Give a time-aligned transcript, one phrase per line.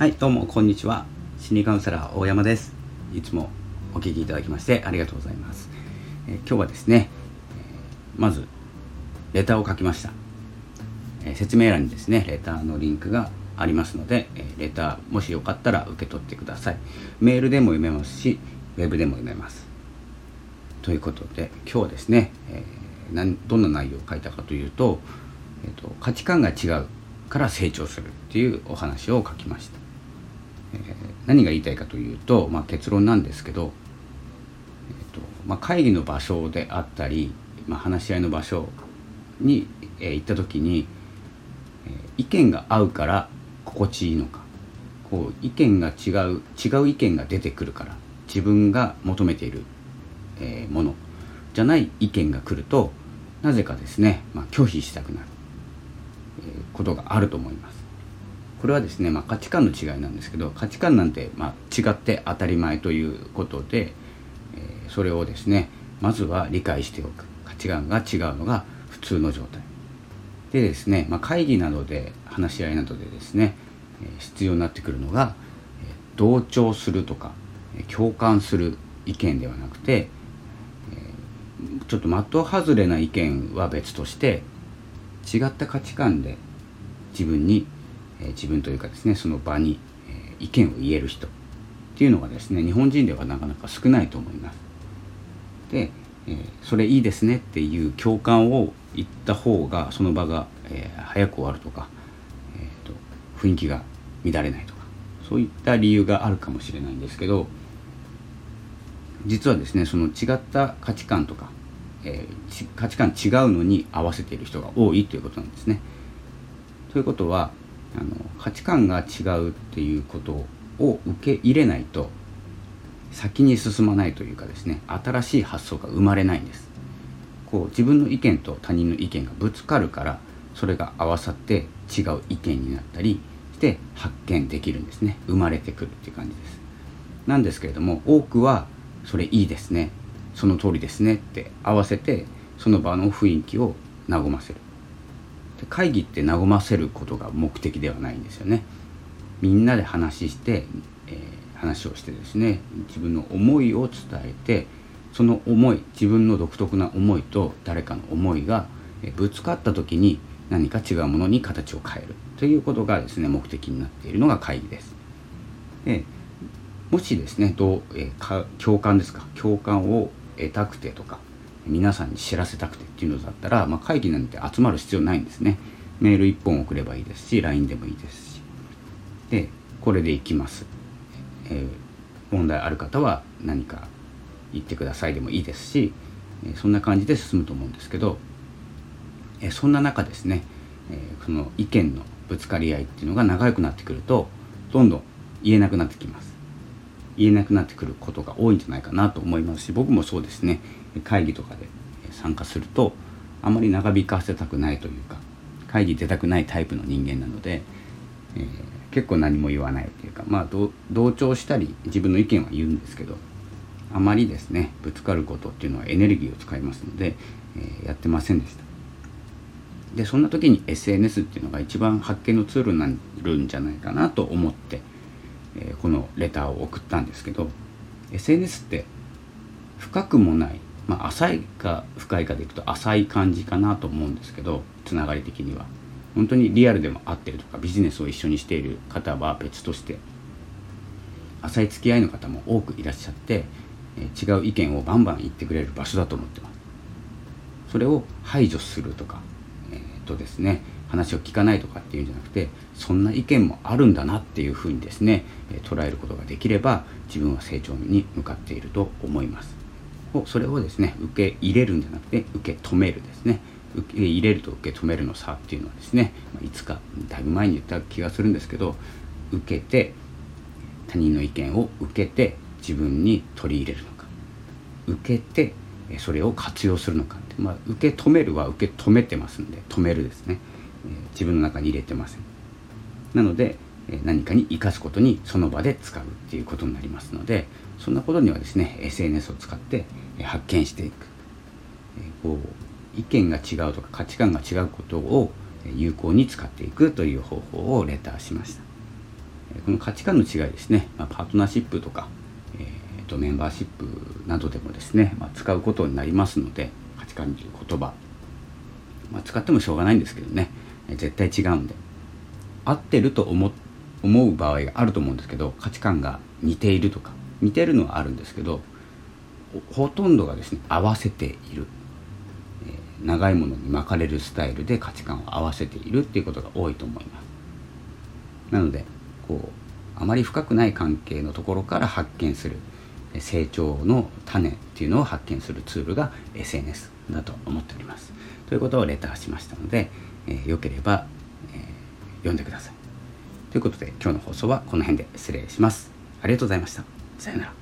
[0.00, 1.04] はいどうもこんにちは。
[1.38, 2.72] 心理カウンセラー大山です。
[3.12, 3.50] いつも
[3.94, 5.68] お聞きいただきましてありがとうございます、
[6.26, 7.10] えー、今日はですね、
[8.14, 8.46] えー、まず
[9.34, 10.10] レターを書きました、
[11.26, 13.28] えー、説明欄にですねレターのリンクが
[13.58, 16.78] ありますので、えレターもしよかったら受け取ってください。
[17.20, 18.38] メールでも読めますし
[18.78, 19.66] ウェブでも読めます。
[20.80, 24.98] ということで今日はですね、えー、どんな内容を書いたかというと,、
[25.62, 26.86] えーと、価値観が違う
[27.28, 29.78] から成長するっていうお話を書きました、
[30.74, 30.78] え、
[31.26, 33.72] 何が言いたいかというと、まあ、結論なんですけど、
[34.90, 37.32] えーとまあ、会議の場所であったり、
[37.66, 38.68] まあ、話し合いの場所
[39.40, 39.66] に、
[40.00, 40.86] えー、行った時に、
[41.86, 43.28] えー、意見が合うから
[43.64, 44.40] 心地いいのか
[45.10, 47.96] こう意見が違う違う意見が出てくるから
[48.26, 49.62] 自分が求めている
[50.40, 50.94] えー、もの
[51.54, 52.90] じゃない意見が来ると
[53.42, 55.26] なぜかですね、まあ、拒否したくなる、
[56.72, 57.79] ことがあると思います。
[58.60, 63.92] これはですね、まあ、価値観の違いなんですけど価値観なんて、まあ、違って当たり前ということで、
[64.54, 65.68] えー、それをですね
[66.00, 67.24] まずは理解しておく。
[67.44, 69.60] 価値観が違うのが普通の状態。
[70.52, 73.54] でですね、まあ、会議などで話し合いなどでですね、
[74.02, 75.34] え、必要になってくるのが、
[75.84, 77.32] え、同調するとか、
[77.94, 80.08] 共感する意見ではなくて
[81.88, 84.42] ちょっと的外れな意見は別として
[85.32, 86.36] 違った価値観で
[87.12, 87.66] 自分に、
[88.20, 91.30] え、自分というかですねその場に、え、意見を言える人っ
[91.96, 94.58] ていうのがですね日本人ではなかなか少ないと思います。
[95.70, 95.90] で、
[96.26, 101.88] え、それいいですねっていう共感を言った方がその場が、え、早く終わるとか、
[102.56, 102.92] えーと、
[103.38, 103.82] 雰囲気が
[104.24, 104.80] 乱れないとか
[105.28, 107.46] そういった理由があるかもしれないんですけど
[109.26, 111.50] 実はですねその違った価値観とか
[112.04, 115.80] えー、価値観違うのに合わせている人が多いということなんですね。
[116.92, 117.50] ということは
[117.98, 120.46] あの価値観が違うっていうこと
[120.78, 122.10] を受け入れないと
[123.12, 126.68] 先に進まないというかですね新しい発想が生まれないんです。
[127.50, 130.20] こう自分の意見と他人の意見がぶつかるから
[130.54, 133.20] それが合わさって違う意見になったり
[133.54, 136.60] して発見できるんですね生まれてくるっていう感じです。
[137.26, 138.66] なんですけれども多くは
[139.04, 139.90] それいいですね
[140.34, 142.26] その通りですねって合わせて
[142.58, 143.74] その場の雰囲気を
[144.08, 144.60] 和ませる
[145.66, 148.62] 会議って和ませることが目的ではないんですよね。
[149.40, 150.64] みんなで話して、
[151.06, 154.66] えー、話をしてですね自分の思いを伝えて
[155.12, 158.66] その思い自分の独特な思いと誰かの思いが
[159.16, 160.20] ぶつかった時に
[160.50, 162.14] 何か違うものに形を変える。
[162.36, 164.94] ということがですね目的になっているのが会議です。
[165.84, 166.04] で
[166.90, 169.24] もしですねどう、えー、共感ですか？
[169.34, 171.18] 共感を得たくてとか。
[171.66, 175.58] 皆さんに知らせたくてっていうのだったら、まあ、会議なんて集まる必要ないんですね。
[176.00, 178.40] メール1本送ればいいですし LINE でもいいですし。
[179.30, 179.48] で
[179.80, 180.66] これでいきます、
[181.46, 181.68] えー、
[182.30, 183.88] 問題ある方は何か
[184.52, 185.92] 言ってくださいでもいいですし、
[186.44, 188.18] えそんな感じで進むと思うんですけど、
[189.40, 190.42] えそんな中ですね、
[190.90, 194.26] えその意見のぶつかり合いっていうのが長くなってくると
[194.72, 195.02] どんどん
[195.42, 196.34] 言えなくなってきます。
[197.20, 200.60] 言えなくなってくることが多いんじゃないかなと思いますし僕もそうですね。
[201.04, 201.68] 会議とかで
[202.10, 202.92] 参加すると
[203.42, 205.18] あまり長引かせたくないというか
[205.68, 207.62] 会議出たくないタイプの人間なので、
[208.36, 208.46] えー、
[208.90, 210.48] 結構何も言わないというかまあ
[210.90, 213.16] 同調したり自分の意見は言うんですけど
[213.94, 217.14] あまりですねぶつかることっていうのはエネルギーを使いますので、
[217.56, 218.64] えー、やってませんでした。
[219.94, 222.88] でそんな時に SNS っていうのが一番発見のツールにな
[223.22, 224.80] るんじゃないかなと思って
[225.56, 227.48] えこのレターを送ったんですけど
[228.12, 228.84] SNS って
[229.78, 235.66] 深くもない、まあ、浅いか深いかでいくと浅い感じかなと思うんですけどつながり的には。
[236.14, 239.96] 本当にリアルでも会ってるとかビジネスを一緒にしている方は別として
[241.40, 243.44] 浅い付き合いの方も多くいらっしゃって、
[244.20, 246.52] 違う意見をバンバン言ってくれる場所だと思ってます。
[247.72, 249.20] それを排除するとか
[249.72, 255.24] えー、っとですね話を聞かないとかっていうんじゃなくてそんな意見もあるんだなっていうふうにですね
[255.64, 259.54] 捉えることができれば自分は成長に向かっていると思います。
[260.26, 263.40] それをですね受け入れるんじゃなくて受け止めるですね。
[263.76, 268.74] 受け入れると受け止めるの差っていうのはですねいつかだいぶ前に言った気がするんですけど
[269.30, 269.92] 受けて
[270.88, 274.06] 他人の意見を受けて自分に取り入れるのか。
[274.88, 275.54] 受けて
[275.98, 280.38] それを活用するのかまあ、受け止めるは受け止めてますんで止めるですね。
[281.12, 282.20] 自分の中に入れてません。
[283.14, 283.56] なので
[284.04, 287.46] 何かに生かすことにその場で使うっていうことになりますので
[287.78, 289.84] そんなことにはですね SNS を使って
[290.22, 291.06] 発見していく。
[292.22, 295.32] こう意見が違うとか価値観が違うことを
[295.76, 298.62] 有効に使っていくという方法をレターしました。
[299.64, 302.08] この価値観の違いですね、ま、パートナーシップとか、
[302.58, 303.86] えーと、メンバーシップ
[304.28, 307.92] などでもですね、まあ、使うことになりますので価値観という言葉、
[309.10, 310.50] まあ、使ってもしょうがないんですけどね、
[310.96, 311.74] 絶対違うんで
[312.64, 313.52] 合ってると思
[314.02, 317.10] 思う場合があると思うんですけど価値観が似ているとか
[317.42, 318.60] 似てるのはあるんですけど
[319.72, 321.66] ほとんどがですね合わせている、
[322.66, 327.24] えー、長いものに巻かれるスタイルで価値観を合わせているっていうことが多いと思います。
[328.52, 328.84] なので
[329.26, 329.50] こ
[329.98, 332.56] うあまり深くない関係のところから発見する
[333.18, 338.12] 成長の種っていうのを発見するツールが SNS だと思っております。
[338.48, 339.90] ということをレターしましたので、
[340.30, 341.06] えー、ければ、
[341.52, 342.74] えー、読んでください。
[343.50, 345.90] ということで今日の放送はこの辺で失礼します。
[346.22, 346.84] ありがとうございました。
[347.18, 347.59] さようなら。